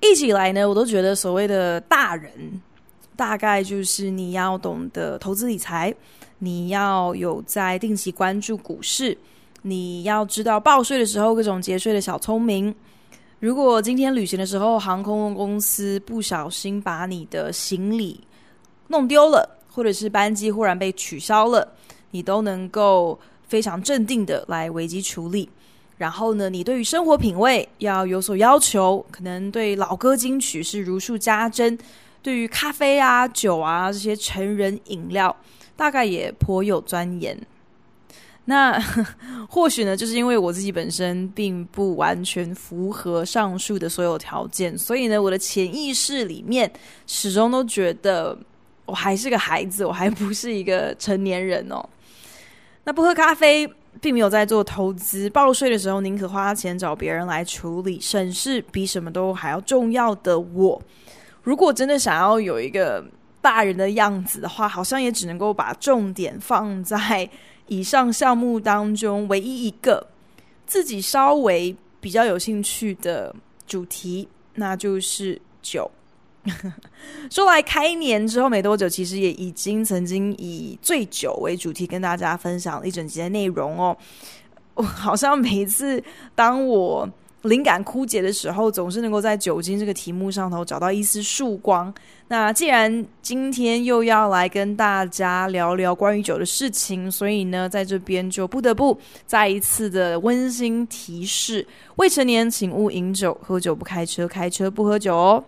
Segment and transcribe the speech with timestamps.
[0.00, 2.60] 一直以来呢，我都觉得所谓的大人。
[3.16, 5.94] 大概就是你要懂得投资理财，
[6.38, 9.14] 你要有在定期关注股市，
[9.60, 12.74] 你要知道报税的时候各种节税的小聪明。
[13.38, 18.22] 如果今天旅行的时候航空公司不小心把你的行李
[18.88, 21.74] 弄丢了，或者是班机忽然被取消了，
[22.12, 25.46] 你都能够非常镇定的来危机处理。
[26.00, 31.78] 然后呢，你对于生活品味要有所要求，可能对老歌金曲是如数家珍。
[32.22, 35.36] 对于咖啡啊、酒啊这些成人饮料，
[35.76, 37.38] 大概也颇有钻研。
[38.46, 38.82] 那
[39.46, 46.72] 或许呢，就是因为我自己本身并不完全符合上述的所有条件，所以呢，我的潜意识里面
[47.06, 48.34] 始终都觉得
[48.86, 51.86] 我还是个孩子，我还不是一个成年人哦。
[52.84, 60.80] 那不喝咖啡，并没有在做投资，报税的时候宁可花钱找别人来处理，省事比什么都还要重要的我。
[61.42, 63.04] 如果真的想要有一个
[63.40, 67.28] 大人的样子的话，好像也只能够把重点放在
[67.66, 70.06] 以上项目当中唯一一个
[70.66, 73.34] 自己稍微比较有兴趣的
[73.66, 75.90] 主题，那就是酒。
[77.30, 83.96] 说来开年之后没多久，其实也已经曾经以醉酒为主题跟大家分享了一整集的内容哦。
[84.74, 86.02] 我 好像每一次
[86.34, 87.08] 当我
[87.42, 91.92] 灵感枯竭的时候，总是能够在酒精这个题目上头找到一丝曙光。
[92.28, 105.44] 那既然今天又要来跟大家聊聊关于酒的事情，所以呢，在这边就不得不再一次的温馨提示：未成年请勿饮酒，喝酒不开车，开车不喝酒哦。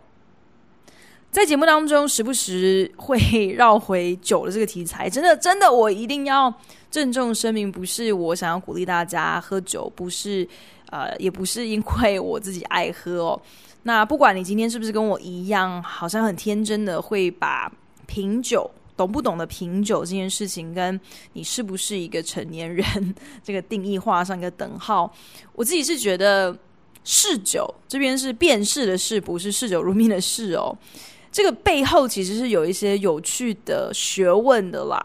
[1.33, 6.55] 在节目当中，时不时会绕回酒的这个题材，真的，真的，我一定要
[6.91, 10.49] 郑重声明，不是我想要鼓励大家喝酒，不是。
[10.91, 13.41] 呃，也不是因为我自己爱喝哦。
[13.85, 17.73] 那不管你今天是不是跟我一样，好像很天真的会把
[18.07, 21.01] 品酒，懂不懂得品酒这件事情，跟
[21.33, 25.11] 你是不是一个成年人这个定义画上一个等号。
[25.55, 26.55] 我自己是觉得
[27.05, 30.77] 嗜酒这边是辨识的识，不是嗜酒如命的识哦。
[31.33, 35.03] 这个背后其实是有一些有趣的学问的啦。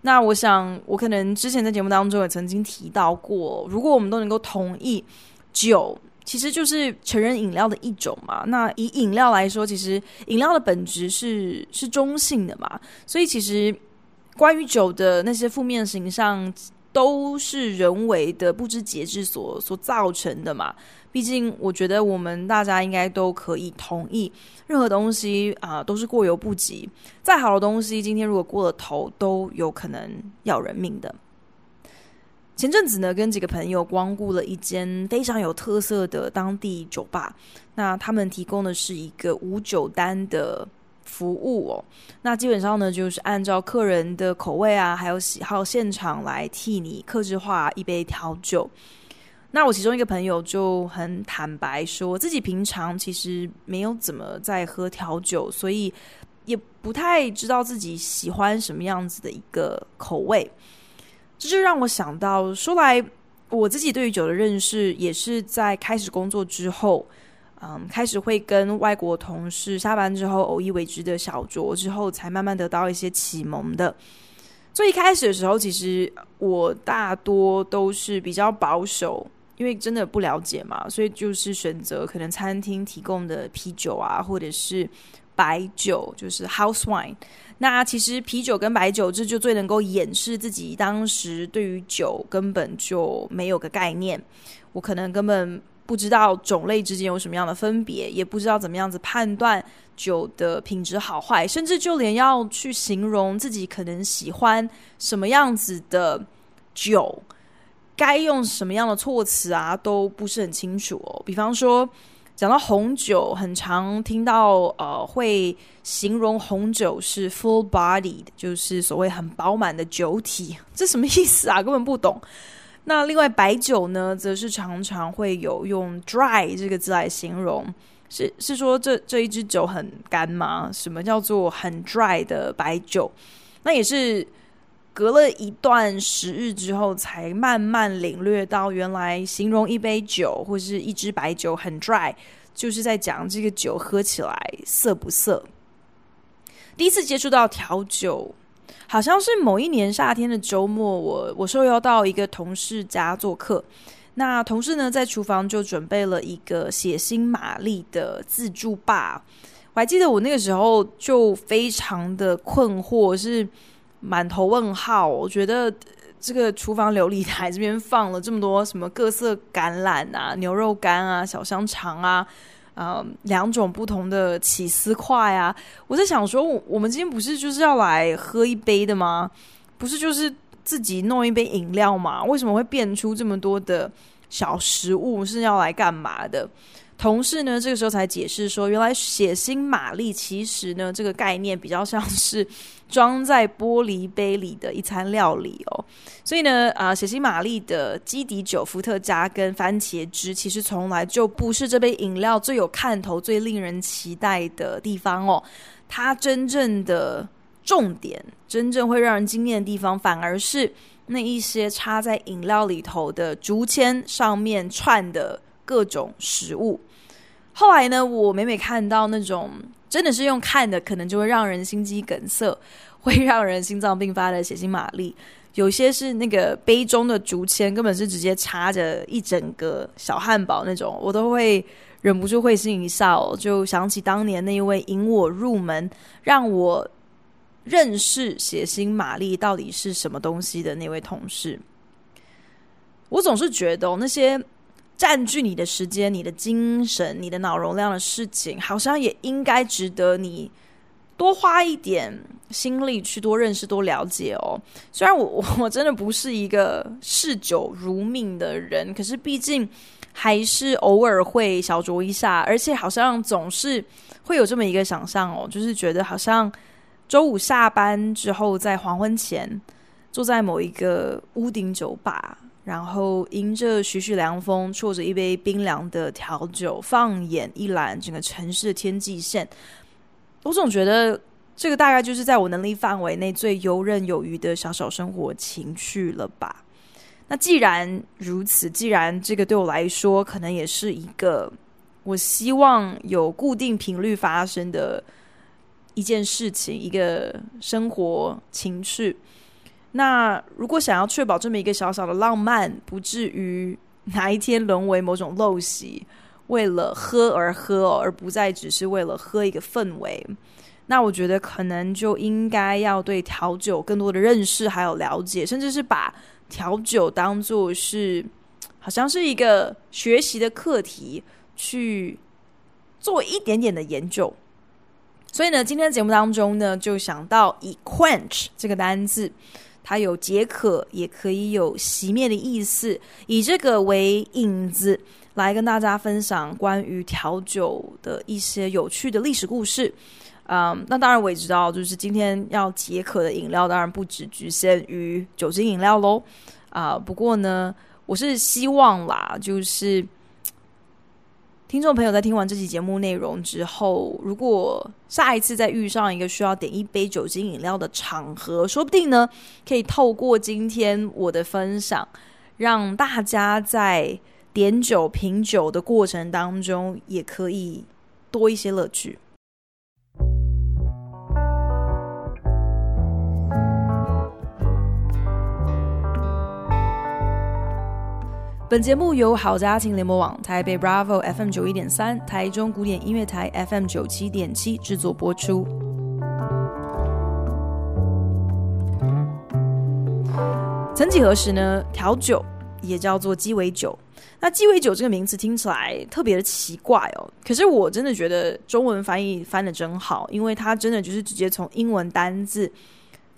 [0.00, 5.04] 那我想，我可能之前在节目当中也曾经提到过，如果我们都能够同意，
[5.52, 8.44] 酒其实就是成人饮料的一种嘛。
[8.46, 12.80] 那以饮料来说，其实饮料的本质是是中性的嘛。
[13.04, 13.74] 所以其实
[14.36, 16.52] 关于酒的那些负面形象，
[16.92, 20.74] 都是人为的不知节制所所造成的嘛。
[21.16, 24.30] 毕竟，我觉得我们大家应该都可以同意，
[24.66, 26.86] 任何东西啊、都是过犹不及。
[27.22, 30.10] 再好的东西，今天如果过了头，都有可能
[30.42, 31.14] 要人命的。
[32.54, 37.34] 前阵子呢，跟几个朋友光顾了一间非常有特色的当地酒吧，
[37.74, 40.68] 那他们提供的是一个无酒单的
[41.02, 41.84] 服务哦。
[42.20, 48.68] 那基本上呢，就是按照客人的口味啊，还有喜好，现场来替你客制化一杯调酒。
[49.56, 55.90] 那我其中一个朋友就很坦白说，自己平常其实没有怎么在喝调酒，所以
[56.44, 60.48] 也不太知道自己喜欢什么样子的一个口味。
[61.38, 63.02] 这就让我想到，说来
[63.48, 67.06] 我自己对于酒的认识，也是在开始工作之后，
[67.62, 73.96] 嗯，开始会跟外国同事下班之后偶一为之的小酌之后，才慢慢得到一些启蒙的。
[74.74, 79.26] 最一开始的时候，其实我大多都是比较保守。
[79.56, 84.88] 因为真的不了解嘛，所以就是选择可能餐厅提供的啤酒啊，或者是
[85.34, 87.14] 白酒，就是 house wine。
[87.58, 94.22] 那其实啤酒跟白酒，这就最能够掩饰自己当时对于酒根本就没有个概念。
[94.72, 99.64] 我可能根本不知道种类之间有什么样的分别，也不知道怎么样子判断
[99.96, 104.68] 酒的品质好坏，甚至就连要去形容自己可能喜欢
[104.98, 106.22] 什么样子的
[106.74, 107.22] 酒。
[107.96, 111.22] 该用什么样的措辞啊，都不是很清楚哦。
[111.24, 111.88] 比方说，
[112.34, 121.62] 讲到红酒，很常听到呃，会形容红酒是 full bodied，就是所谓很饱满的酒体，这什么意思啊？
[121.62, 122.20] 根本不懂。
[122.84, 127.66] 那另外白酒呢，则是常常会有用 dry 这个字来形容，
[128.08, 130.70] 是是说这这一支酒很干吗？
[130.72, 133.10] 什么叫做很 dry 的白酒？
[133.64, 134.24] 那也是
[134.96, 142.14] 隔了一段时日之后，才慢慢领略到，原来形容一杯酒或是一支白酒很 dry，
[142.54, 144.34] 就是在讲这个酒喝起来
[144.64, 145.44] 涩不涩。
[146.78, 148.34] 第一次接触到调酒，
[148.88, 153.62] 好像是某一年夏天的周末，我我受邀到一个同事家做客。
[154.14, 159.22] 那同事呢，在厨房就准备了一个血腥玛丽的自助吧。
[159.74, 163.46] 我还记得我那个时候就非常的困惑，是
[164.00, 165.06] 满头问号。
[165.06, 165.72] 我觉得
[166.20, 172.26] 这个厨房琉璃台这边放了这么多什么各色橄榄啊、牛肉干啊、小香肠啊，
[172.74, 175.54] 呃，两种不同的起司块啊。
[175.86, 179.30] 我在想说，我们今天不是就是要来喝一杯的吗？
[179.78, 180.32] 不是就是。
[180.66, 182.24] 自己弄一杯饮料嘛？
[182.24, 183.88] 为什么会变出这么多的
[184.28, 185.24] 小食物？
[185.24, 186.50] 是要来干嘛的？
[186.98, 192.46] 同事呢，这个时候才解释说，原来血腥玛丽其实呢，这个概念比较像是
[192.88, 195.84] 装在玻璃杯里的一餐料理哦。
[196.24, 205.42] 所以呢，啊，血腥玛丽的基底酒伏特加跟番茄汁，其实从来就不是这杯饮料最有看头、最令人期待的地方哦。
[205.88, 207.28] 它真正的。
[207.66, 210.72] 重点真正会让人惊艳的地方，反而是
[211.06, 216.78] 那一些插在饮料里头的竹签上面串的各种食物。
[217.58, 219.50] 后来呢，我每每看到那种
[219.88, 222.54] 真的是用看的，可能就会让人心肌梗塞，
[223.00, 225.16] 会让人心脏病发的血腥玛丽。
[225.54, 231.64] 有些是那个杯中的竹签，根本是直接插着一整个小汉堡那种，我都会
[232.02, 235.90] 忍不住会心一笑，就想起当年那一位引我入门，
[236.22, 236.86] 让我。
[237.64, 241.58] 认识血腥玛丽到底是什么东西的那位同事，
[243.08, 244.40] 我总是觉得那些
[244.96, 250.50] 占据你的时间、你的精神、你的脑容量的事情，好像也应该值得你
[251.16, 252.18] 多花一点
[252.50, 254.60] 心力去多认识、多了解哦。
[254.92, 259.68] 虽然我我真的不是一个嗜酒如命的人，可是毕竟
[260.12, 263.84] 还是偶尔会小酌一下，而且好像总是
[264.24, 266.50] 会有这么一个想象哦，就是觉得好像。
[267.08, 269.60] 周五下班之后，在黄昏前，
[270.10, 279.48] 坐在某一个屋顶酒吧，然后迎着徐徐凉风，啜着一杯冰凉的调酒，放眼一览整个城市的天际线。
[280.42, 281.18] 我总觉得
[281.56, 286.64] 这个大概就是在我能力范围内最游刃有余的小小生活情趣了吧。
[287.28, 291.52] 那既然如此，既然这个对我来说，可能也是一个
[292.02, 295.02] 我希望有固定频率发生的。
[295.94, 299.16] 一件事情，一个生活情趣。
[299.96, 306.06] 那如果想要确保这么一个小小的浪漫，不至于哪一天沦为某种陋习，
[306.48, 310.24] 为了喝而喝，而不再只是为了喝一个氛围，
[310.86, 316.14] 那我觉得可能就应该要对调酒更多的认识，还有了解，甚至是把
[316.48, 318.24] 调酒当做是
[318.78, 321.24] 好像是一个学习的课题，
[321.56, 322.18] 去
[323.00, 324.32] 做一点点的研究。
[325.32, 329.30] 所以呢，今天的节目当中呢，就想到以 quench 这个单字，
[329.88, 332.98] 它有解渴，也可以有熄灭的意思。
[333.28, 334.98] 以这个为引子，
[335.34, 339.94] 来跟大家分享关于调酒的一些有趣的历史故事。
[340.48, 346.20] 嗯，那当然我也知道，就是今天要解渴的饮料，当然不只局限于酒精饮料喽。
[346.70, 347.72] 啊，不过呢，
[348.06, 350.04] 我是希望啦，就是。
[351.68, 359.28] 听众朋友在听完这期节目内容之后，如果下一次再遇上一个需要点一杯酒精饮料的场合，说不定呢，
[359.66, 362.06] 可以透过今天我的分享，
[362.58, 364.16] 让大家在
[364.52, 367.84] 点酒品酒的过程当中，也可以
[368.30, 369.18] 多一些乐趣。
[378.68, 385.64] 本节目由好家庭联播网、台北 Bravo FM 九一点三、台中古典音乐台 FM 九七点七制作播出。
[390.96, 391.80] 曾几何时呢？
[391.92, 392.44] 调酒
[392.82, 393.96] 也叫做鸡尾酒。
[394.40, 397.30] 那鸡尾酒这个名字听起来特别的奇怪哦。
[397.46, 402.72] 可是我真的觉得中文翻译翻的真好，因为它真的就是直接从英文单字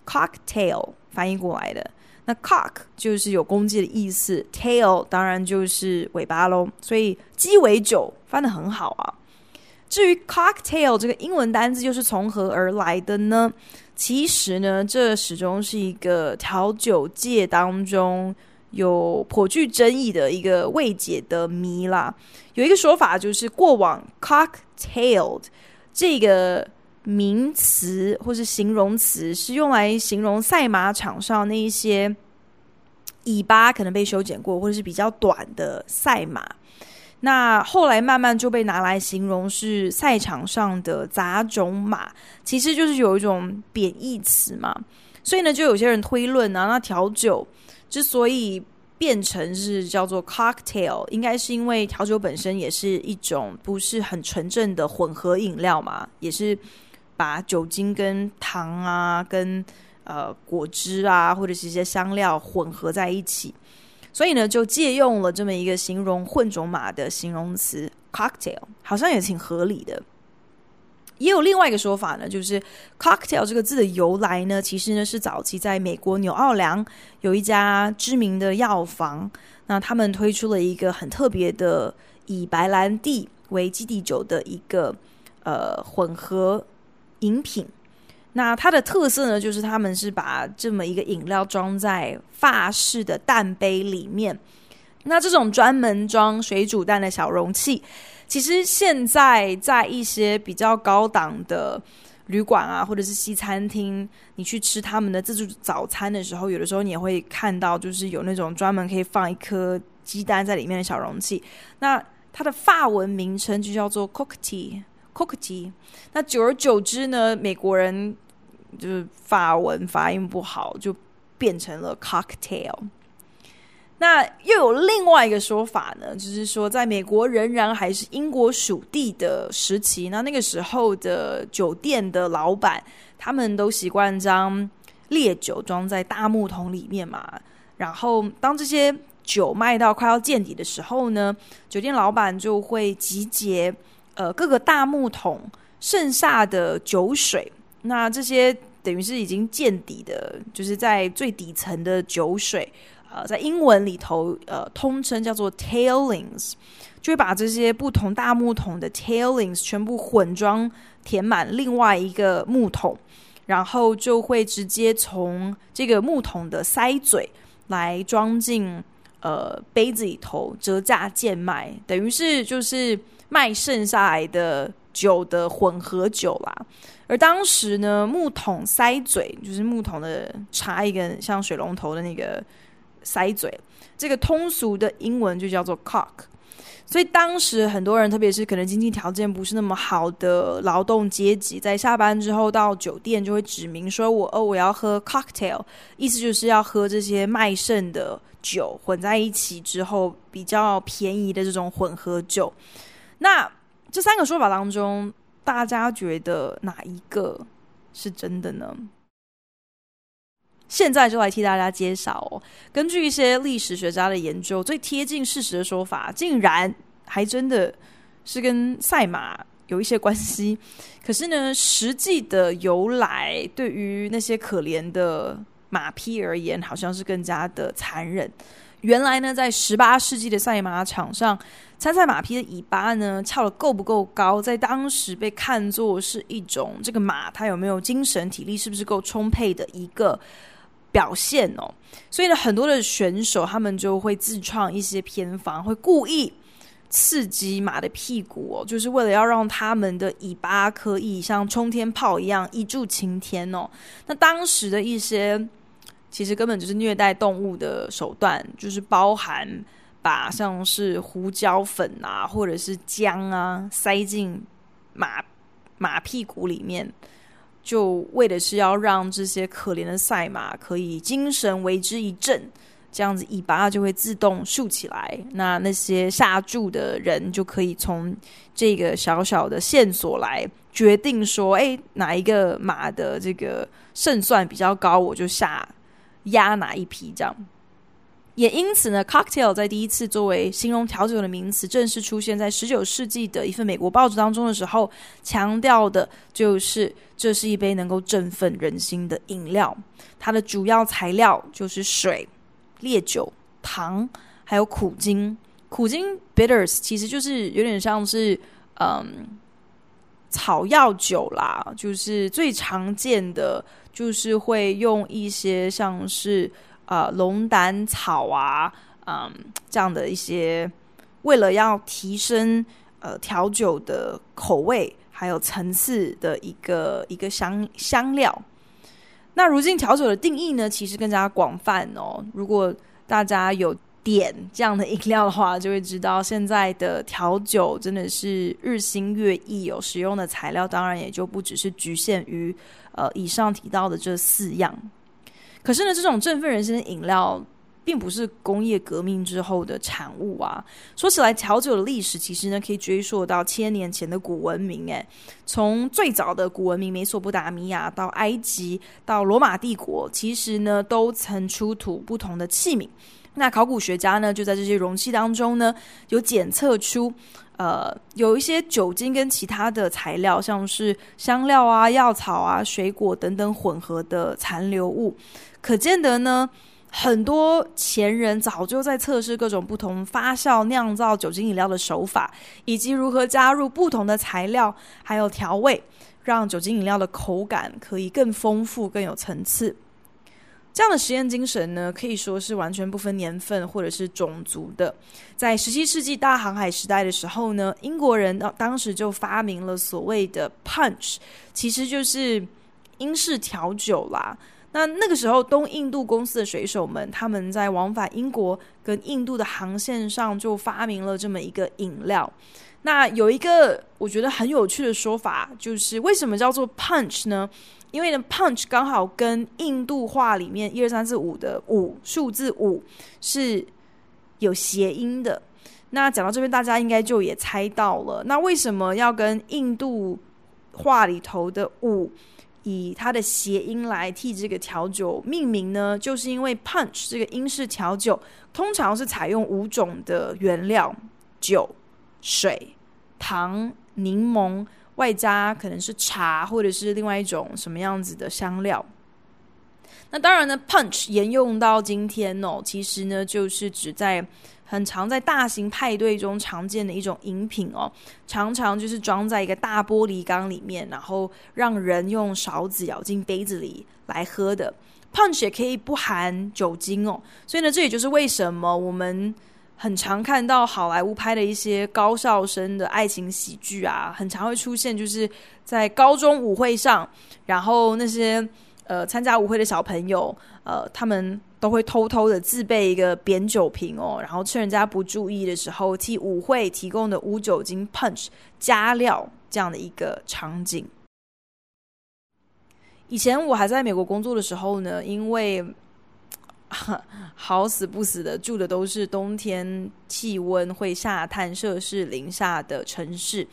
[0.06, 1.90] cocktail 翻译过来的。
[2.28, 9.14] 那 cock 就是有公鸡的意思，tail 当然就是尾巴喽，所以鸡尾酒翻得很好啊。
[9.88, 13.50] 至于 cocktail 这个英文单字又是从何而来的呢？
[13.96, 18.36] 其实呢，这始终是一个调酒界当中
[18.72, 22.14] 有颇具争议的一个未解的谜啦。
[22.52, 25.44] 有一个说法就是，过往 cocktailed
[25.94, 26.68] 这个
[27.04, 32.14] 名词或是形容词是用来形容赛马场上那一些
[33.24, 36.46] 尾巴可能被修剪过或者是比较短的赛马。
[37.20, 42.12] 那后来慢慢就被拿来形容是赛场上的杂种马，
[42.44, 44.74] 其实就是有一种贬义词嘛。
[45.24, 47.46] 所以呢，就有些人推论啊，那调酒
[47.90, 48.62] 之所以
[48.96, 56.56] 变成是叫做 cocktail，应该是因为调酒本身也是一种不是很纯正的混合饮料嘛，也是
[57.18, 59.62] 把酒精跟糖啊、跟
[60.04, 63.52] 呃果汁啊或者是一些香料混合在一起。
[64.12, 70.02] 所以呢，就借用了这么一个形容混种马的形容词 cocktail，好像也挺合理的。
[71.18, 72.62] 也有另外一个说法呢，就是
[72.98, 76.84] cocktail 这个字的由来呢，其实呢是早期在美国纽奥良
[77.22, 79.28] 有一家知名的药房，
[79.66, 81.92] 那他们推出了一个很特别的
[82.26, 84.94] 以白兰地为基底酒的一个
[85.42, 86.64] 呃混合
[87.20, 87.66] 饮品。
[88.34, 94.38] 那它的特色呢，就是他们是把这么一个饮料装在法式的蛋杯里面。
[95.04, 97.82] 那这种专门装水煮蛋的小容器，
[98.26, 101.80] 其实现在在一些比较高档的
[102.26, 111.42] 旅馆啊，或者是西餐厅，你去吃他们的自助早餐的时候，有的时候你也会看到，就是有那种专门可以放一颗鸡蛋在里面的小容器。
[111.78, 114.84] 那它的法文名称就叫做 c o c k t e a
[115.26, 115.72] cocktail，。
[116.12, 118.16] 那久而久之呢，美国人。
[118.78, 120.94] 就是法文发音不好，就
[121.38, 122.70] 变成了 cocktail。
[123.96, 132.84] 那又有另外一个说法呢，就是说，在美国仍然还是英国属地的时期，那那个时候的酒店的老板，
[133.16, 134.68] 他们都习惯将
[135.08, 137.26] 烈酒装在大木桶里面嘛。
[137.78, 141.34] 然后，当这些酒卖到快要见底的时候呢，
[141.70, 143.74] 酒店老板就会集结
[144.18, 145.40] 呃各个大木桶
[145.80, 147.50] 剩下的酒水。
[147.82, 152.70] 那这些等于是已经见底的，就是在最底层的酒水，
[153.10, 156.54] 呃，在英文里头，呃，通称叫做 tailings，
[157.00, 160.68] 就会把这些不同大木桶的 tailings 全部混装
[161.04, 162.98] 填满另外一个木桶，
[163.46, 167.30] 然后就会直接从这个木桶的塞嘴
[167.68, 168.82] 来装进
[169.20, 176.66] 呃杯子里头折价贱卖，等于是就是卖剩下来的酒的混合酒啦。
[177.06, 182.42] 而当时呢，木桶塞嘴就是木桶的插一根像水龙头的那个
[183.02, 183.52] 塞嘴，
[183.96, 186.08] 这个通俗的英文就叫做 cock。
[186.84, 195.60] 所以当时很多人，特别是可能经济条件不是那么好的劳动阶级，在下班之后到酒店就会指明说我：“我哦，我要喝 cocktail，
[195.98, 202.50] 意思就是要喝这些卖剩的酒混在一起之后比较便宜的这种混合酒。”
[203.18, 203.50] 那
[203.90, 205.12] 这三个说法当中，
[205.44, 207.46] 大家觉得哪一个
[207.92, 208.76] 是真的呢？
[210.68, 212.42] 现在就来替大家揭晓哦。
[212.70, 216.72] 根据一些历史学家的研究，最贴近事实的说法，竟然
[217.06, 217.74] 还真的
[218.24, 220.58] 是跟赛马有一些关系。
[221.04, 228.30] 可是呢，实际的由来对于那些可怜的马匹而言，好像是更加的残忍。
[228.82, 231.36] 原来呢，在十八世纪的赛马场上，
[231.78, 240.18] 参赛马匹的尾巴呢翘得够不够高，在当时被看作是一种这个马它有没有精神体力是不是够充沛的一个
[240.90, 241.72] 表现哦。
[242.10, 246.32] 所以呢，很多的选手他们就会自创一些偏方，会故意
[246.90, 253.70] 刺激马的屁股哦，就是为了要让他们的尾巴可以像冲天炮一样一柱擎天哦。
[254.06, 255.48] 那当时的一些。
[256.10, 259.46] 其实根本就是虐待动物的手段，就是包含
[260.00, 264.42] 把像是胡椒粉啊，或者是姜啊塞进
[264.94, 265.22] 马
[265.76, 266.92] 马屁股里面，
[267.62, 272.42] 就为的是要让这些可怜的赛马可以精神为之一振，
[272.90, 275.18] 这样子尾巴就会自动竖起来。
[275.32, 278.16] 那那些下注的人就可以从
[278.54, 285.68] 这个小小的线索来决定说，哎，哪一个马的这个胜算比较高，我就下。
[286.32, 287.34] 压哪一匹这样，
[288.38, 294.88] 也因此呢，cocktail 在第一次作为形容调酒的名词正式出现在十九世纪的一份美国报纸当中的时候，
[295.24, 299.76] 强调的就是这是一杯能够振奋人心的饮料。
[300.20, 302.28] 它的主要材料就是水、
[302.78, 304.08] 烈酒、糖，
[304.44, 305.36] 还有苦精。
[305.68, 308.38] 苦精 bitters 其实就是有点像是
[308.78, 309.26] 嗯
[310.30, 313.64] 草药酒啦，就是最常见的。
[313.90, 316.48] 就是会用一些像是
[316.88, 318.72] 呃龙胆草啊，
[319.06, 319.30] 嗯，
[319.70, 320.70] 这样的一些，
[321.22, 322.64] 为了要提升
[323.00, 328.42] 呃调酒的口味还有层次的一个一个香香料。
[329.34, 332.24] 那如今调酒的定义呢，其实更加广泛哦。
[332.32, 332.74] 如果
[333.06, 342.54] 大家有点这样的饮料的话，就会知道现在的调酒真的是日新月异，有使用的材料当然也就不只是局限于
[342.92, 344.74] 呃以上提到的这四样。
[345.62, 347.44] 可是呢，这种振奋人心的饮料，
[347.84, 350.64] 并不是工业革命之后的产物啊。
[350.96, 354.86] 说起来，调酒的历史其实呢，可以追溯到千年前的古文明。
[354.88, 355.06] 诶，
[355.46, 362.88] 从最早的古文明美索不达米亚到埃及到罗马帝国，其实呢，都曾出土不同的器皿。
[363.34, 365.72] 那考古学家呢，就在这些容器当中呢，
[366.08, 367.12] 有检测出，
[367.58, 375.16] 呃，有一些酒精跟其他的材料，像是香料啊、药草啊、水果等等混合的残留物。
[375.60, 376.48] 可见得呢，
[376.88, 382.32] 很多前人早就在测试各种不同发酵酿造酒精饮料的手法，
[382.64, 384.72] 以及如何加入不同的材料，
[385.02, 385.82] 还有调味，
[386.22, 389.74] 让酒精饮料的口感可以更丰富、更有层次。
[390.78, 394.94] 这样的实验精神呢，可以说是完全不分年份或者是种族的。
[395.36, 401.16] 在十七世纪大航海时代的时候呢，英国人当当时就发明了所谓的 punch，
[401.52, 402.40] 其实就是
[402.98, 404.38] 英式调酒啦。
[404.70, 412.32] 那那个时候，东印度公司的水手们他们在往返英国跟印度的航线上就发明了这么一个饮料。
[412.82, 417.50] 那有一个我觉得很有趣的说法，就是为什么叫做 punch 呢？
[417.90, 422.82] 因为呢，punch 刚好跟印度话里面一二三四五的五数字五
[423.20, 423.66] 是
[424.40, 425.40] 有谐音的。
[425.90, 428.22] 那讲到这边，大家应该就也猜到了。
[428.24, 430.18] 那为什么要跟印度
[430.72, 432.12] 话里头的五
[432.64, 435.98] 以它的谐音来替这个调酒命名呢？
[435.98, 438.20] 就是因为 punch 这个英式调酒
[438.52, 440.94] 通常是采用五种的原料：
[441.40, 441.70] 酒、
[442.20, 442.74] 水、
[443.18, 444.66] 糖、柠檬。
[444.98, 448.84] 外加可能是茶，或者是另外一种什么样子的香料。
[450.10, 454.24] 那当然呢，punch 沿用到今天哦，其实呢就是指在
[454.64, 457.90] 很常在大型派对中常见的一种饮品哦，
[458.26, 464.72] 常常就是装在一个大玻璃缸里面，然后让人用勺子舀进杯子里来喝的。
[465.12, 469.34] punch 也可以不含酒精哦，所以呢，这也就是为什么我们。
[469.80, 475.30] 很常看到好莱坞拍的一些高校生的爱情喜剧啊，很常会出现，就是
[475.64, 477.08] 在高中舞会上，
[477.46, 478.46] 然后那些
[478.86, 488.26] 呃参加舞会的小朋友，呃，他们都会偷偷的自备一个扁酒瓶哦，然后趁人家不注意的时候，替舞会提供的无酒精 punch
[488.58, 490.84] 加料这样的一个场景。
[493.06, 495.64] 以前我还在美国工作的时候呢，因为
[497.34, 503.46] 好死不死的住的都是冬天气温会下探摄氏零下的城市，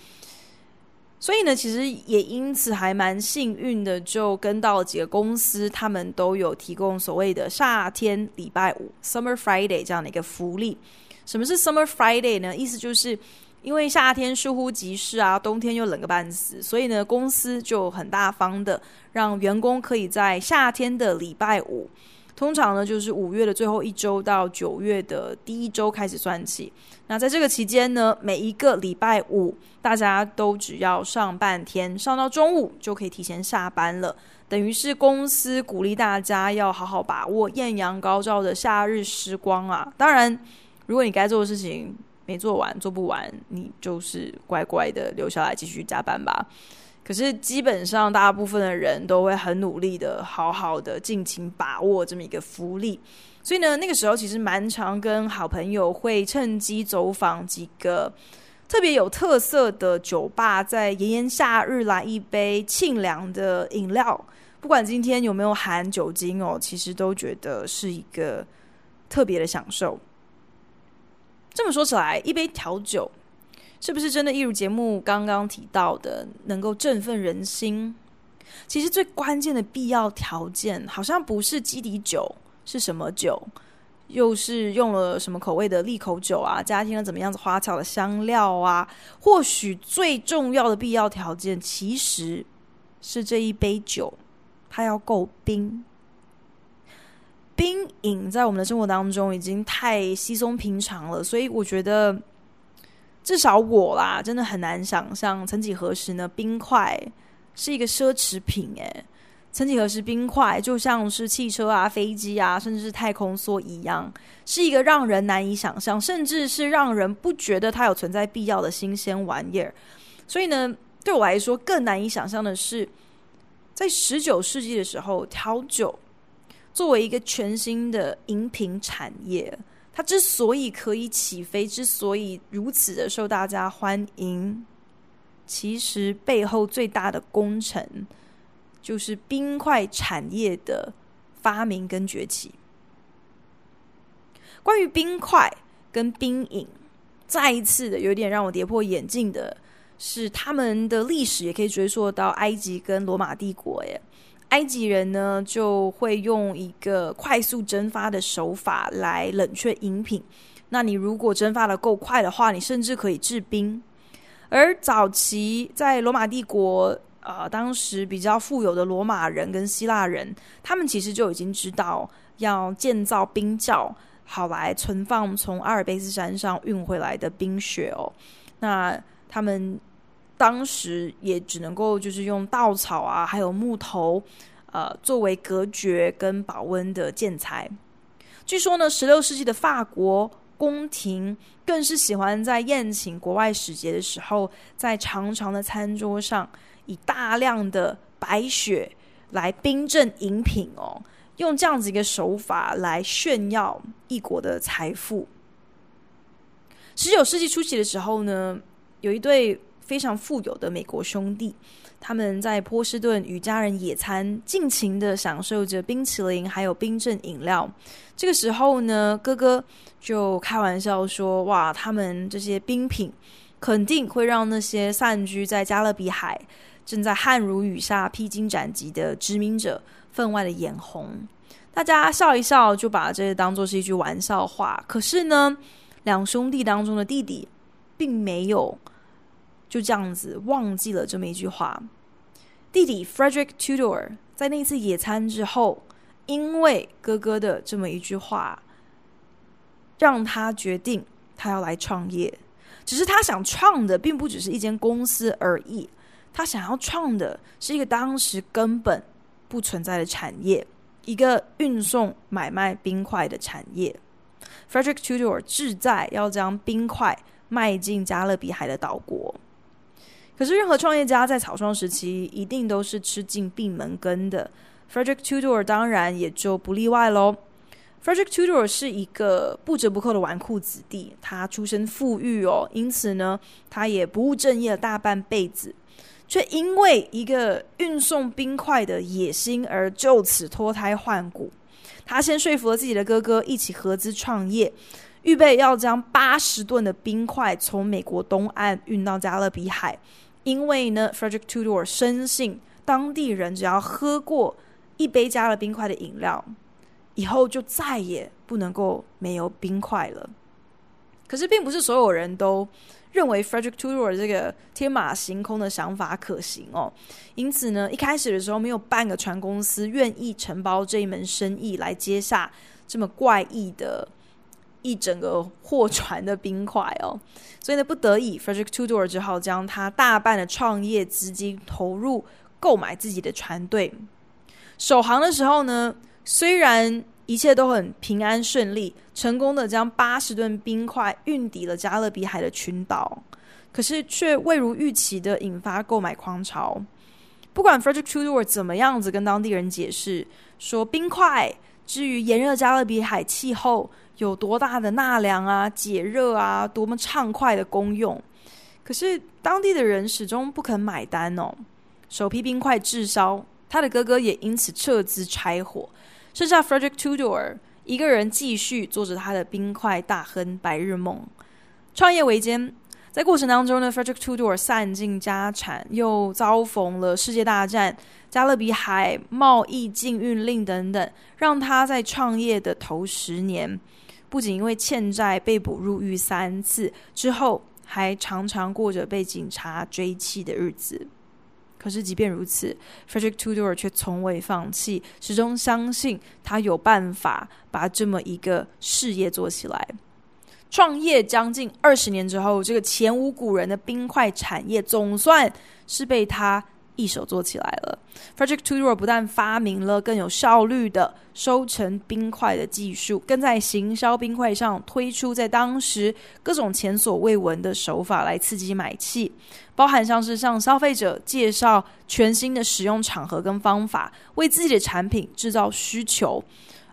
[1.19, 10.77] 所以呢，其实也因此还蛮幸运的，就跟到几个公司，他们都有提供所谓的夏天礼拜五 （Summer Friday） 这样的一个福利。
[11.25, 12.55] 什么是 Summer Friday 呢？
[12.55, 13.17] 意思就是
[13.61, 18.81] 因为夏天疏忽即逝啊，冬天又冷个半死，所以呢，公司就很大方的
[19.13, 21.89] 让员工可以在夏天的礼拜五。
[22.35, 26.71] 通常呢，就是五月的最后一周到九月的第一周开始算起。
[27.07, 34.13] 那在这个期间呢，每一个礼拜五，大家都只要上半天，上到中午就可以提前下班了。
[34.49, 39.91] 等于是公司鼓励大家要好好把握艳阳高照的夏日时光啊。
[39.97, 40.37] 当然，
[40.87, 41.95] 如果你该做的事情
[42.25, 46.45] 没做完、做不完，你就是乖乖的留下来继续加班吧。
[47.05, 52.99] 可是基本上，大部分的人都会很努力的，好好的尽情把握这么一个福利。
[53.43, 58.11] 所以呢，那个时候其实蛮常跟好朋友会趁机走访几个
[58.67, 64.25] 特别有特色的酒吧，在炎炎夏日来一杯沁凉的饮料，
[64.59, 68.43] 不管今天有没有含酒精哦，其实都觉得是一个
[69.07, 69.99] 特别的享受。
[71.53, 73.11] 这么说起来，一杯调酒。
[73.85, 77.93] 是不是真的，一如节目刚刚提到的，能够振奋人心？
[78.65, 83.39] 其实最关键的必要条件，好像不是基底酒是什么酒，
[84.07, 88.89] 又是用了什么口味的利口酒啊，加添了怎么样子花俏的香料啊？
[89.19, 92.43] 或许最重要的必要条件，其实
[93.03, 94.11] 是这一杯酒
[94.67, 95.85] 它要够冰。
[97.55, 102.19] 冰饮在我们的生活当中已经太稀松平常了，所以我觉得。
[103.25, 106.95] 至少我啦，真的很难想象，曾几何时呢，冰块
[107.55, 109.05] 是一个奢侈品诶，
[109.51, 114.13] 曾几何时，冰块就像是汽车啊、飞机啊，甚至是太空梭一样，
[114.45, 119.73] 是一个让人难以想象，甚至是让人不觉得它有存在必要的新鲜玩意儿。
[120.27, 120.71] 所以呢，
[121.03, 122.87] 对我来说更难以想象的是，
[123.73, 125.97] 在十九世纪的时候，调酒
[126.71, 129.57] 作为一个全新的饮品产业，
[129.95, 134.63] 它之所以可以起飞，之所以如此的受大家欢迎，
[135.47, 138.05] 其实背后最大的功臣。
[138.81, 140.93] 就是冰块产业的
[141.41, 142.51] 发明跟崛起。
[144.61, 145.51] 关于冰块
[145.91, 146.67] 跟冰饮，
[147.25, 149.57] 再一次的有点让我跌破眼镜的
[149.97, 153.83] 是，他们的历史也可以追溯到埃及跟罗马帝国。
[153.85, 153.99] 耶，
[154.49, 160.23] 埃及人呢就会用一个快速蒸发的手法来冷却饮品。
[160.69, 163.81] 那你如果蒸发的够快的话，你甚至可以制冰。
[164.49, 166.99] 而早期在罗马帝国。
[167.27, 173.91] 呃，当时比较富有的罗马人跟希腊人，他们其实就已经知道要建造冰窖，
[174.25, 178.13] 好来存放从阿尔卑斯山上运回来的冰雪哦。
[178.59, 178.95] 那
[179.27, 179.79] 他们
[180.37, 184.21] 当时也只能够就是用稻草啊，还有木头，
[184.71, 187.69] 呃，作为隔绝跟保温的建材。
[188.45, 196.49] 据说呢，十六世纪的法国宫廷更是喜欢在宴请国外使节的时候，在长长的餐桌上。
[196.87, 198.91] 以大量的白雪
[199.31, 201.01] 来冰镇饮品哦，
[201.37, 205.27] 用这样子一个手法来炫耀异国的财富。
[206.95, 208.61] 十九世纪初期的时候呢，
[209.01, 211.55] 有一对非常富有的美国兄弟，
[211.99, 217.71] 他们在波士顿与家人野餐，尽情的享受着冰淇淋还有冰镇饮料。
[218.17, 219.63] 这个时候呢，哥哥
[219.99, 223.11] 就开玩笑说：“哇，他们这些冰品
[223.59, 226.39] 肯定会让那些散居在加勒比海。”
[226.85, 231.27] 正在汗如雨下、披荆斩棘的殖民者分外的眼红，
[231.73, 234.83] 大家笑一笑，就把这当做是一句玩笑话。
[234.85, 235.57] 可是呢，
[236.03, 237.47] 两兄弟当中的弟弟
[237.97, 238.77] 并没有
[239.67, 241.81] 就这样子忘记了这么一句话。
[242.71, 245.81] 弟弟 Frederick Tudor 在那次野餐之后，
[246.25, 248.61] 因为哥哥的这么一句话，
[249.97, 251.05] 让他决定
[251.37, 252.37] 他要来创业。
[252.83, 255.89] 只是他想创的，并不只是一间公司而已。
[256.33, 259.01] 他想要创的是一个当时根本
[259.47, 260.67] 不存在的产业，
[261.05, 263.95] 一个运送买卖冰块的产业。
[264.69, 269.33] Frederick Tudor 志在要将冰块卖进加勒比海的岛国。
[270.37, 274.49] 可是，任何创业家在草创时期一定都是吃尽闭门羹的。
[274.93, 277.35] Frederick Tudor 当然也就不例外喽。
[278.03, 285.73] Frederick Tudor 是一个不折不扣的纨绔子弟，他出身富裕哦，因此呢，他也不务正业了大半辈子。
[286.27, 291.51] 却因为一个运送冰块的野心而就此脱胎换骨。
[292.03, 294.73] 他先说服了自己的哥哥一起合资创业，
[295.21, 299.97] 预备要将八十吨的冰块从美国东岸运到加勒比海。
[300.45, 304.55] 因为呢，Frederick Tudor 深信当地人只要喝过
[304.95, 306.45] 一杯加了冰块的饮料，
[307.15, 310.29] 以后就再也不能够没有冰块了。
[311.27, 312.65] 可是，并不是所有人都。
[313.11, 316.91] 认为 Frederick Tudor 这个天马行空的想法可行哦，
[317.35, 322.51] 因此呢，一开始的时候没有半个船公司愿意承包这一门生意来接下
[322.85, 324.05] 这么怪异的
[324.85, 327.19] 一整个货船的冰块哦，
[327.59, 332.23] 所以呢，不得已 Frederick Tudor 只好将他大半的创业资金投入
[332.59, 333.91] 购买自己的船队。
[334.77, 343.23] 首航的时候呢，虽然一切都很平安顺利，成功的将八十吨冰块运抵了加勒比海的群岛，
[343.71, 346.79] 可是却未如预期的引发购买狂潮。
[347.53, 350.27] 不管 Frederick Tudor 怎么样子跟当地人解释，
[350.59, 351.51] 说冰块
[351.85, 358.21] 至于炎热加勒比海气候有多大的纳凉啊、解热啊、多么畅快的功用，
[358.83, 361.53] 可是当地的人始终不肯买单哦。
[362.07, 365.89] 首批冰块滞销，他的哥哥也因此撤资拆伙。
[366.33, 371.21] 剩下 Frederick Tudor 一个人继续做着他的冰块大亨白日梦。
[371.93, 372.73] 创业维艰，
[373.11, 377.95] 在过程当中呢，Frederick Tudor 散尽家产，又遭逢了世界大战、
[378.29, 383.79] 加勒比海贸易禁运令等等，让他在创业的头十年，
[384.29, 391.07] 不仅因为欠债被捕入狱三次，之后还常常过着被警察追缉的日子。
[391.77, 392.75] 可是，即便如此
[393.07, 399.87] ，Frederick Tudor 却从未放弃，始终相信他有办法把这么一个事业做起来。
[400.71, 405.51] 创业将近二十年之后，这个前无古人的冰块产业总算
[405.85, 406.63] 是被他
[406.95, 407.99] 一手做起来了。
[408.37, 419.31] Frederick Tudor 不但发明了更有效率的收成冰块的技术，更在行销冰块上推出在当时各种前所未闻的手法来刺激买气，
[419.75, 426.43] 包含像是向消费者介绍全新的使用场合跟方法，为自己的产品制造需求，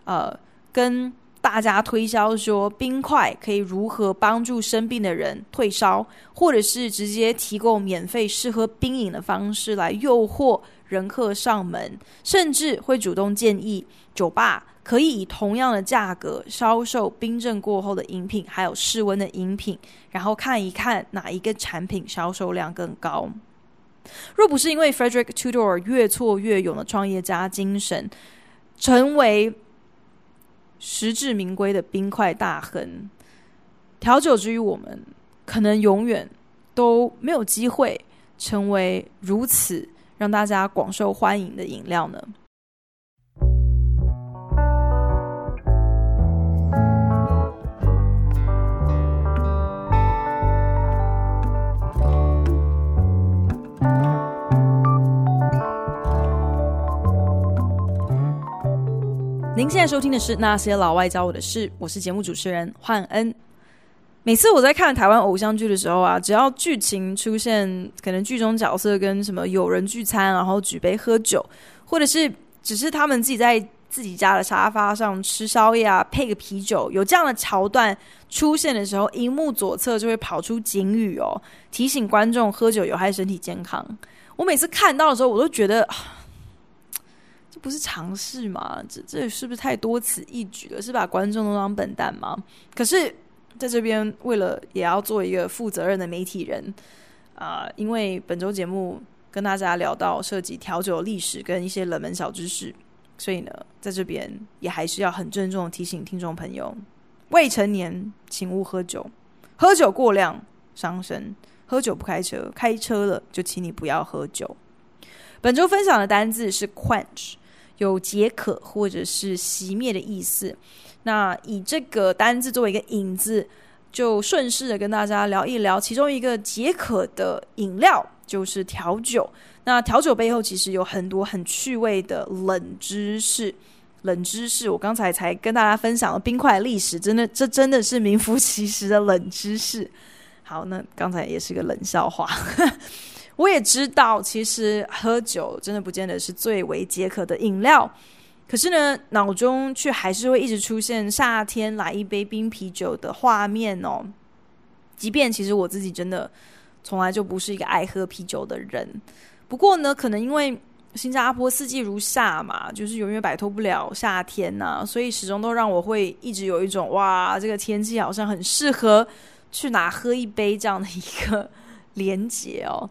[0.05, 0.37] 呃，
[0.71, 1.13] 跟。
[1.43, 19.77] 大家推销说冰块可以如何帮助生病的人退烧，或者是直接提供免费试喝冰饮的方式来诱惑人客上门，甚至会主动建议酒吧可以以同样的价格销售冰镇过后的饮品，还有室温的饮品，
[20.11, 23.29] 然后看一看哪一个产品销售量更高。
[24.37, 28.09] 若不是因为 Frederick Tudor 越挫越勇的创业家精神，
[28.77, 29.53] 成为。
[30.85, 33.09] 实至名归的冰块大亨，
[34.01, 35.01] 调酒之于我们，
[35.45, 36.29] 可能永远
[36.75, 37.97] 都没有机会
[38.37, 42.21] 成为如此让大家广受欢迎的饮料呢。
[59.63, 63.33] 您现在收听的是《那些老外教我的事》，我是节目主持人焕恩。
[64.23, 71.41] 每次我在看台湾偶像剧的时候啊，只要剧情出现，可能剧中角色跟什么友人聚餐，然后举杯喝酒，
[71.85, 72.29] 或者是
[72.61, 77.97] 只是他们自己在自己家的沙发上吃宵夜啊，配个啤酒，有这样的桥段
[78.29, 83.97] 出现的时候，荧幕左侧就会跑出警语哦，提醒观众喝酒有害身体健康。
[84.35, 85.87] 我每次看到的时候，我都觉得。
[87.53, 88.83] 这不是常识吗？
[88.89, 90.81] 这这是不是太多此一举了？
[90.81, 92.35] 是把观众都当笨蛋吗？
[92.73, 93.13] 可是
[93.59, 96.73] 在这边，为了也要做一个负责任的媒体人
[97.35, 102.73] 啊、因为本周节目跟大家聊到涉及调酒历史跟一些冷门小知识，
[103.19, 106.75] 所以呢，在这边也还是要很郑重提醒听众朋友：
[107.29, 109.05] 未成年请勿喝酒，
[109.57, 111.35] 喝酒过量伤身，
[111.67, 114.57] 喝酒不开车，开车了就请你不要喝酒。
[115.39, 117.35] 本周分享的单字是 quench。
[117.77, 120.55] 有解渴或者是熄灭的意思。
[121.03, 123.47] 那以这个单字作为一个引子，
[123.91, 129.29] 就顺势的跟大家聊一聊其中一个解渴的饮料，就是调酒。
[129.65, 133.53] 那调酒背后其实有很多很趣味的冷知识。
[134.03, 139.89] 冷知识，我刚才才跟大家分享了冰块历史，真的，这真的是名副其实的冷知识。
[140.43, 142.29] 好，那刚才也是个冷笑话。
[143.35, 147.91] 我也知道，其实喝酒真的不见得是最为解渴的饮料。
[148.47, 154.05] 可是呢，脑中却还是会一直出现夏天来一杯冰啤酒的画面哦。
[154.95, 156.29] 即便其实我自己真的
[156.83, 158.87] 从来就不是一个爱喝啤酒的人，
[159.47, 160.55] 不过呢，可能因为
[160.93, 169.05] 新加坡四季如夏嘛，就是永远摆脱不了夏天呐、所以始终都让我会一直有一种哇，这个天气好像很适合
[169.51, 171.49] 去哪喝一杯这样的一个
[171.95, 172.87] 连结哦。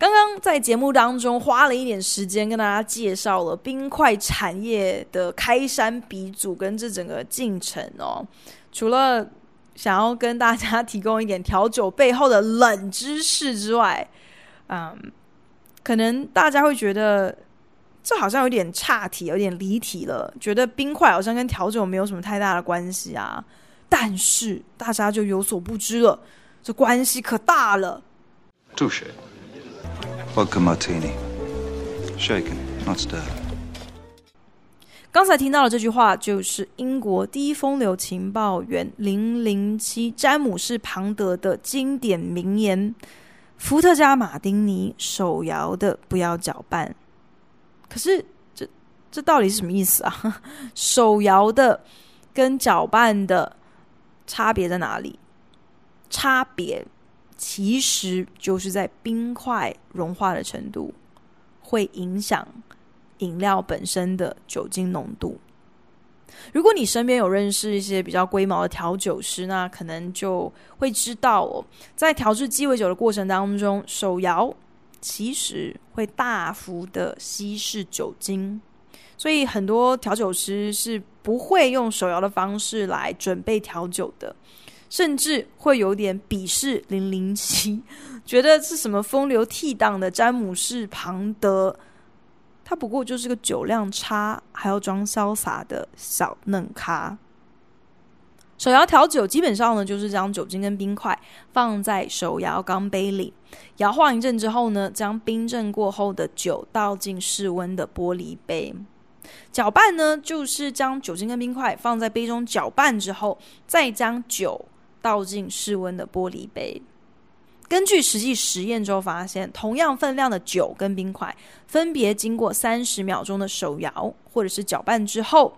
[0.00, 8.26] 刚刚在节目当中花了一点时间跟大家介绍了冰块产业的开山鼻祖跟这整个进程哦。
[8.72, 9.28] 除了
[9.74, 14.08] 想要跟大家提供一点调酒背后的冷知识之外，
[14.68, 14.98] 嗯，
[15.82, 17.36] 可能大家会觉得
[18.02, 23.44] 这好像有点岔题，有点离题了，觉得冰块好像跟调酒没有什么太大的关系啊。
[23.86, 26.18] 但是大家就有所不知了，
[26.62, 28.02] 这关系可大了。
[28.74, 29.06] 注水。
[30.34, 31.12] Vodka Martini,
[32.16, 33.22] shaken, not stirred.
[35.12, 42.94] 刚才听到的这句话，就是英国第一风流情报员零零七詹姆士庞德的经典名言
[43.58, 46.94] ：“伏特加马丁尼手摇的不要搅拌。”
[47.90, 48.68] 可是这
[49.10, 50.40] 这到底是什么意思啊？
[50.76, 51.80] 手摇的
[52.32, 53.56] 跟搅拌的
[54.28, 55.18] 差别在哪里？
[56.08, 56.86] 差别。
[57.40, 60.92] 其实就是在冰块融化的程度，
[61.62, 62.46] 会影响
[63.18, 65.40] 饮料本身的酒精浓度。
[66.52, 71.64] 如果你身边有认识一些比较龟毛的调酒师，那可能就会知道哦，
[71.96, 74.54] 在调制鸡尾酒的过程当中，手摇
[75.00, 78.60] 其实会大幅的稀释酒精，
[79.16, 84.36] 所以很多调酒师是不会用手摇的方式来准备调酒的。
[84.90, 87.82] 甚至会有点鄙视零零七，
[88.26, 91.74] 觉得是什么风流倜傥的詹姆士庞德，
[92.64, 97.16] 他不过就是个酒量差还要装潇洒的小嫩咖。
[98.58, 101.18] 手摇调酒基本上呢，就是将酒精跟冰块
[101.52, 103.32] 放在手摇钢杯里，
[103.78, 108.74] 摇晃一阵之后呢，将冰镇过后的酒倒进室温的玻璃杯。
[109.50, 114.66] 搅拌呢，就是将酒精跟冰块放在杯中搅拌之后，再将酒
[115.00, 116.80] 倒进室温的玻璃杯。
[117.68, 121.36] 根据实际实验之后发现，同样分量的酒跟冰块，
[121.66, 125.56] 分别经过三十秒钟的手摇或者是搅拌之后，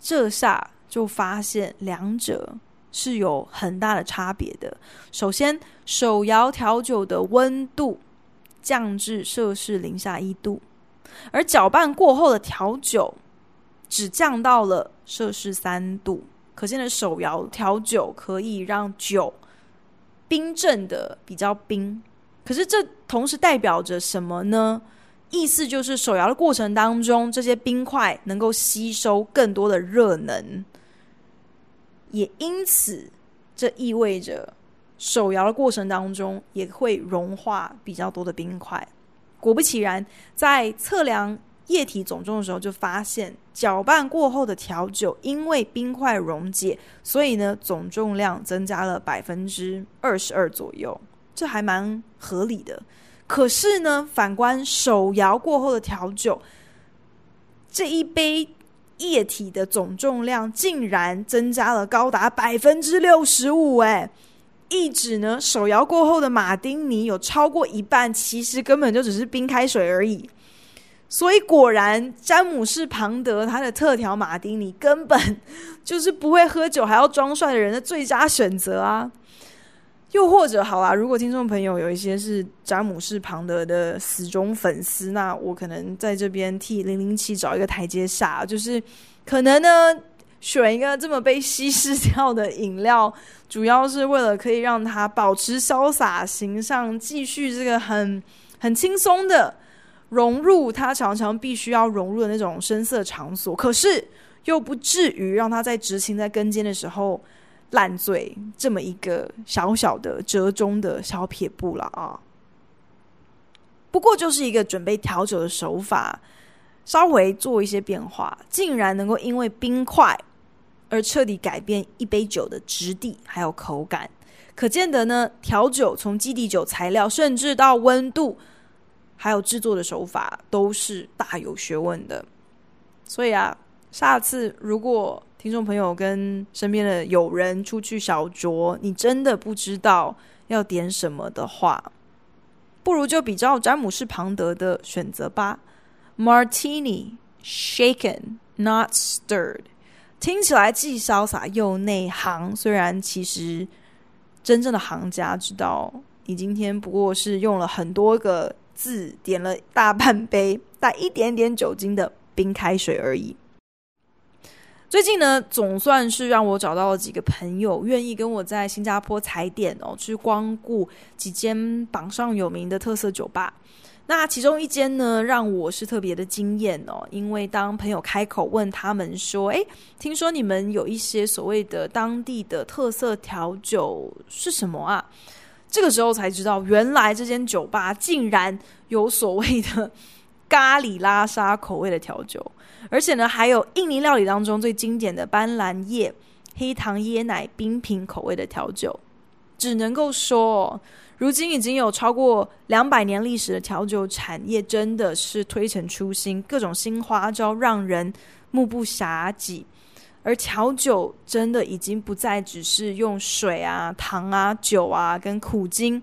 [0.00, 0.70] 这下。
[0.88, 2.54] 就发现两者
[2.92, 4.74] 是有很大的差别的。
[5.10, 7.98] 首先，手摇调酒的温度
[8.62, 10.62] 降至摄氏零下一度，
[11.32, 13.12] 而搅拌过后的调酒
[13.88, 16.24] 只降到了摄氏三度。
[16.56, 19.32] 可见的手摇调酒可以让酒
[20.26, 22.02] 冰镇的比较冰。
[22.44, 24.82] 可是这同时代表着什么呢？
[25.30, 30.64] 意思就是手摇的过程当中，这些冰块能够吸收更多的热能。
[32.12, 33.10] 也因此，
[33.56, 34.54] 这意味着
[34.96, 38.86] 手摇的过程当中也会融化比较多的冰块。
[39.40, 41.36] 果不其然，在测量
[41.66, 51.00] 液体总重的时候，就发现搅拌过后的调酒因为冰块溶解，所以呢总重量增加了百分之二十二左右，
[51.34, 52.82] 这还蛮合理的。
[53.26, 56.40] 可是呢，反观手摇过后的调酒，
[57.70, 58.48] 这一杯。
[58.98, 64.08] 液体的总重量竟然增加了高达百分之六十五，哎，
[64.70, 70.26] 意指呢，手摇过后的马丁尼有超过一半其实根本就只是冰开水而已。
[71.08, 75.40] 所以果然，詹姆士庞德他的特调马丁尼根本
[75.84, 79.10] 就是不会喝酒还要装帅的人的最佳选择啊。
[80.12, 88.82] 又或者，好啦，如果听众朋友有一些是詹姆士庞德的死忠粉丝，那我可能在这边替零零七找一个台阶下，就是
[89.26, 89.68] 可能呢
[90.40, 93.12] 选一个这么被稀释掉的饮料，
[93.48, 98.22] 主要是为了可以让他保持潇洒形象，继续这个很
[98.58, 99.54] 很轻松的
[100.08, 104.06] 融入他常常必须要融入的那种声色场所，可是
[104.44, 107.20] 又不至于让他在执勤在跟监的时候。
[107.72, 112.18] 烂醉这么一个小小的折中的小撇步了啊，
[113.90, 116.20] 不过就是一个准备调酒的手法，
[116.84, 120.16] 稍微做一些变化，竟然能够因为冰块
[120.88, 124.08] 而彻底改变一杯酒的质地还有口感。
[124.54, 128.38] 可见得呢，调酒从基底酒材料，甚至到温度，
[129.16, 132.24] 还有制作的手法，都是大有学问的。
[133.04, 133.56] 所以啊，
[133.90, 140.14] 下次如果听众朋友跟身边的友人出去小酌，你真的不知道
[140.48, 141.92] 要点什么的话，
[142.82, 145.60] 不如就比照詹姆士庞德的选择吧。
[146.18, 147.12] Martini
[147.44, 149.64] shaken, not stirred，
[150.18, 152.56] 听起来既潇洒又内行。
[152.56, 153.68] 虽然其实
[154.42, 155.92] 真正的行家知道，
[156.24, 163.34] 你今天不过是用了很多个自，点了大半杯带一点点酒精的冰开水而已。
[164.88, 173.52] 最近呢，总算是让我找到了几个朋友愿意跟我在新加坡踩点哦，去光顾几间榜上有名的特色酒吧。
[174.06, 179.66] 那其中一间呢，让我是特别的惊艳哦，因为当朋友开口问他们说：“诶，
[179.98, 185.04] 听说你们有一些所谓的当地的特色调酒是什么啊？”
[185.68, 189.90] 这个时候才知道，原来这间酒吧竟然有所谓的
[190.48, 192.44] 咖喱拉沙口味的调酒。
[192.88, 196.14] 而且呢，还有印尼料理当中最经典的斑斓叶
[196.56, 198.98] 黑糖椰奶冰品口味的调酒，
[199.58, 200.80] 只能够说，
[201.18, 208.12] 如今已经有超过两百年历史的调酒产业，真的是推陈出新，各种新花招让人
[208.52, 209.66] 目不暇给。
[210.26, 216.02] 而调酒真的已经不再只是用水啊、糖啊、酒啊跟苦精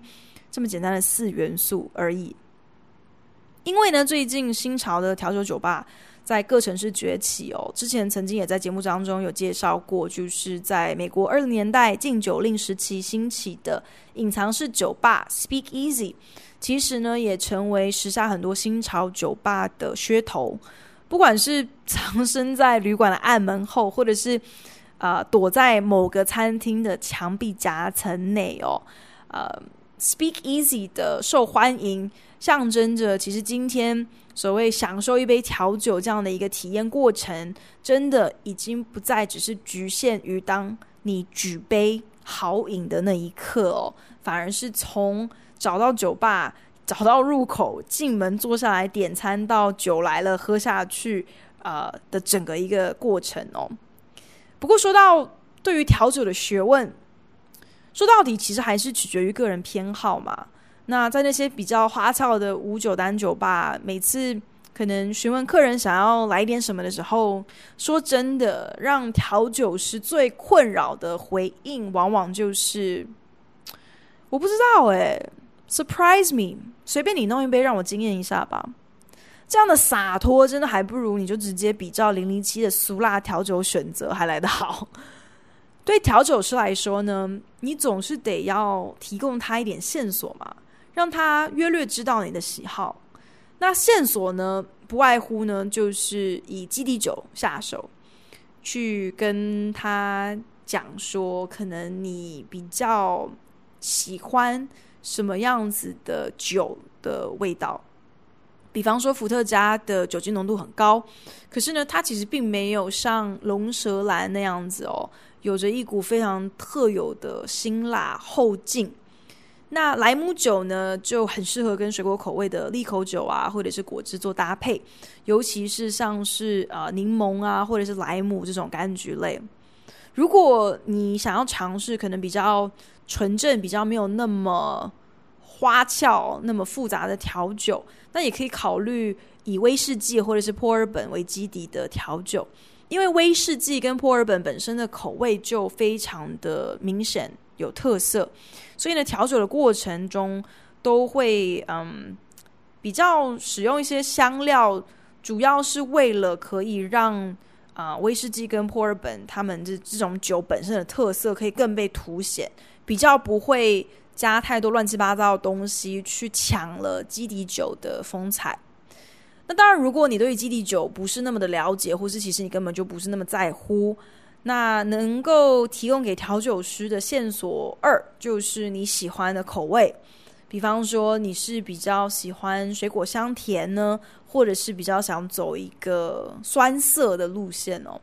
[0.50, 2.34] 这么简单的四元素而已。
[3.64, 5.86] 因为呢，最近新潮的调酒酒吧。
[6.24, 13.84] 在各城市崛起哦，之前曾经也在节目当中有介绍过，就是在美国二十年代禁酒令时期兴起的
[14.14, 16.14] 隐藏式酒吧 Speak Easy，
[16.58, 20.58] 其实呢也成为时下很多新潮酒吧的噱头。
[21.14, 24.36] 不管是藏身在旅馆的暗门后，或者是
[24.98, 28.82] 啊、呃、躲在某个餐厅的墙壁夹层内哦，
[29.28, 29.48] 呃
[30.00, 32.10] ，Speak Easy 的受欢迎，
[32.40, 34.04] 象征着其实今天。
[34.34, 43.94] 所谓享受一杯调酒这样的一个体验过程，真的已经不再只是局限于当你举杯豪饮的那一刻哦，
[44.24, 46.52] 反而是从找到酒吧、
[46.86, 51.26] 找到入口、进门坐下来点餐到酒来了喝下去，
[51.62, 53.70] 呃的整个一个过程哦。
[54.58, 56.92] 不过说到对于调酒的学问，
[57.92, 60.46] 说到底其实还是取决于个人偏好嘛。
[60.86, 64.38] 那在那些比较花俏的无酒单酒吧，每次
[64.74, 67.42] 可能询问客人想要来点什么的时候，
[67.78, 73.06] 说真的，让调酒师最困扰的回应，往往就是
[74.28, 75.18] 我不知道哎
[75.74, 78.64] ，surprise me，随便你弄一杯，让我惊艳一下吧。
[79.48, 84.86] 这样的洒脱，真的还不如你就直接比照零零七的苏辣调酒选择还来得好。
[85.84, 87.28] 对调酒师来说呢，
[87.60, 90.54] 你总是得要提供他一点线索嘛。
[90.94, 93.00] 让他约略知道你的喜好，
[93.58, 97.90] 那线索呢，不外乎呢，就是以基底酒下手，
[98.62, 103.28] 去跟他讲说，可能你比较
[103.80, 104.68] 喜欢
[105.04, 107.80] 什么样子的酒的味道。
[108.72, 111.00] 比方说，伏特加的酒精浓度很高，
[111.48, 115.08] 可是呢，它其实并没有像龙舌兰那样子哦，
[115.42, 118.92] 有着一股非常特有的辛辣后劲。
[119.68, 124.82] 那莱姆酒呢，就很适合跟水果口味的利口酒啊，或者是果汁做搭配，
[125.24, 129.40] 尤其是像是呃柠檬啊，或者是莱姆这种柑橘类。
[130.14, 132.70] 如果你想要尝试可能比较
[133.06, 134.92] 纯正、比较没有那么
[135.40, 142.46] 花俏、那么复杂的调酒，那也可以考虑以威士忌或者是波尔本为基底的调酒，
[142.88, 147.30] 因为威士忌跟波尔本本身的口味就非常的明显。
[147.56, 148.28] 有特色，
[148.76, 150.42] 所以呢，调酒的过程中
[150.82, 152.16] 都会嗯
[152.80, 154.84] 比较使用一些香料，
[155.22, 157.36] 主要是为了可以让
[157.74, 162.50] 啊、威士忌跟波尔本他们这这种酒本身的特色可以更被凸显，
[162.84, 168.58] 比较不会加太多乱七八糟的东西去抢了基底酒的风采。
[169.46, 173.96] 那当然，如果你对于基底酒不是那么的了解，或是其实你根本就不是那么在乎。
[174.46, 179.94] 那能够提供给调酒师的线索二，就是你喜欢的口味，
[180.48, 187.98] 比方说你是比较喜欢水果香甜呢，或者是比较想走一个酸涩的路线哦。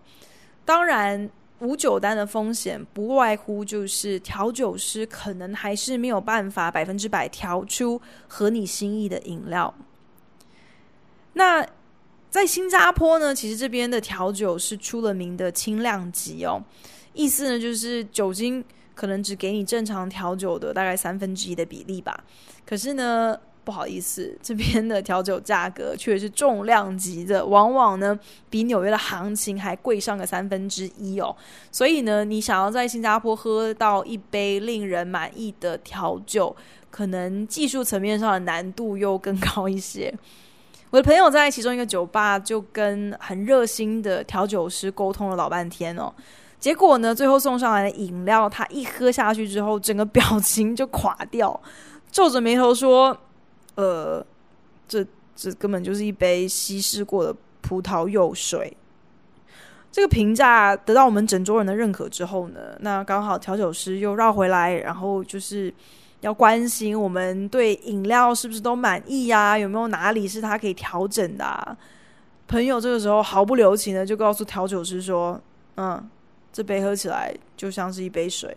[0.65, 1.29] 当然，
[1.62, 9.74] 无酒单的风险不外乎就是调酒师可能还是没有办法百分之百调出合你心意的饮料。
[11.34, 11.66] 那。
[12.32, 16.64] 在新加坡呢，其实这边的调酒是出了名的轻量级哦，
[17.12, 18.64] 意思呢就是酒精
[18.95, 22.24] 可能只给你正常调酒的大概三分之一的比例吧。
[22.66, 23.38] 可是呢，
[23.72, 28.19] 不好意思，这边的调酒价格却是重量级的，往往呢
[28.49, 31.34] 比纽约的行情还贵上个三分之一哦。
[31.72, 36.53] 所以呢，你想要在新加坡喝到一杯令人满意的调酒，
[36.89, 40.13] 可能技术层面上的难度又更高一些。
[40.91, 46.13] 我的朋友在其中一个酒吧就跟很热心的调酒师沟通了老半天哦，
[46.59, 51.57] 结果呢，最后送上来的饮料，他一喝下去之后，整个表情就垮掉，
[52.11, 53.17] 皱着眉头说
[53.76, 54.26] ：“呃，
[54.88, 55.05] 这
[55.36, 58.76] 这根本就是一杯稀释过的葡萄柚水。”
[59.91, 65.74] 这个评价得到我们整桌人的认可之后呢，那刚好调酒师又绕回来，然后就是。
[66.22, 69.57] 要关心我们对饮料是不是都满意呀？
[69.57, 71.76] 有没有哪里是他可以调整的啊？
[72.47, 75.41] 朋友这个时候毫不留情的就告诉调酒师说
[75.78, 76.07] ：“嗯，
[76.53, 78.55] 这杯喝起来就像是一杯水。”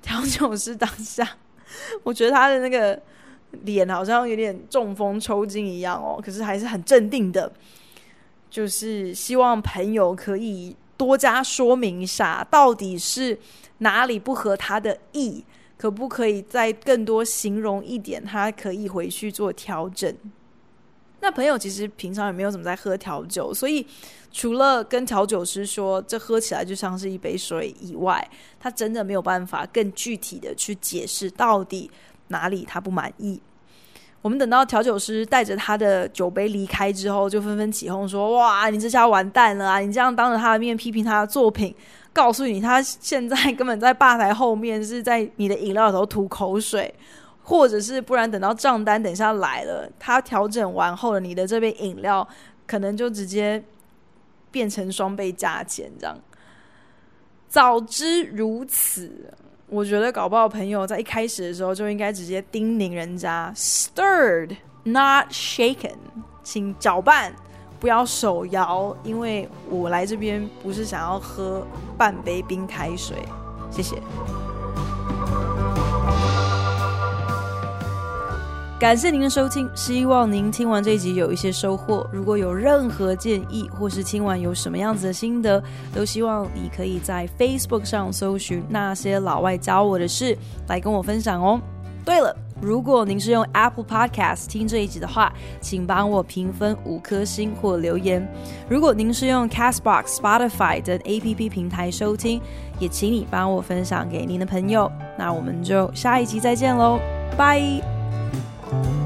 [0.00, 1.28] 调酒师当下，
[2.04, 3.02] 我觉得他的那个
[3.62, 7.52] 脸好像有点中风抽筋一样哦，可是还是很镇定的，
[8.50, 13.38] 就是希望朋友可以多加说明一下，到底是
[13.78, 15.44] 哪里不合他的意。
[15.76, 18.22] 可不可以再更多形容一点？
[18.22, 20.14] 他可以回去做调整。
[21.20, 23.86] 那朋友其实平常也没有怎么在喝调酒，所以
[24.30, 31.90] 除了跟调酒师说这喝起来就像是一杯水以外，他真的没有办法更具体的去解释到底
[32.30, 33.40] 哪里他不满意。
[34.22, 39.78] 我们等到调酒师带着他的酒杯离开之后，就纷纷起哄说：“哇，你这下完蛋了啊！
[39.78, 41.74] 你这样当着他的面批评他的作品。”
[42.12, 46.92] 告诉你，他现在根本在吧台后面是在你的饮料里头吐口水，
[47.44, 52.26] 或者是不然等到账单等下来了，他调整完后的你的这杯饮料
[52.66, 53.62] 可能就直接
[54.50, 56.18] 变成双倍价钱这样。
[57.48, 59.32] 早知如此，
[59.70, 65.94] 我觉得搞不好朋友在一开始的时候就应该直接叮咛人家：stirred, not shaken，
[66.42, 67.32] 请搅拌。
[67.78, 71.66] 不要手摇，因为我来这边不是想要喝
[71.96, 73.16] 半杯冰开水，
[73.70, 73.96] 谢谢。
[78.80, 82.08] 感谢您的收听，希望您听完这一集有一些收获。
[82.10, 85.62] 如果有任何建议，或是听完有什么样子的心得，
[85.94, 90.34] 都希望你可以在 Facebook 上搜寻那些老外教我的事，
[90.66, 91.60] 来跟我分享哦。
[92.06, 98.26] 对了，如果您是用 Apple Podcast 听这一集的话，请帮我评分五颗星或留言。
[98.66, 102.40] 如果您是用 Castbox、Spotify 等 APP 平台收听，
[102.78, 104.90] 也请你帮我分享给您的朋友。
[105.18, 106.98] 那我们就下一集再见喽，
[107.36, 107.99] 拜。
[108.70, 108.99] Bye.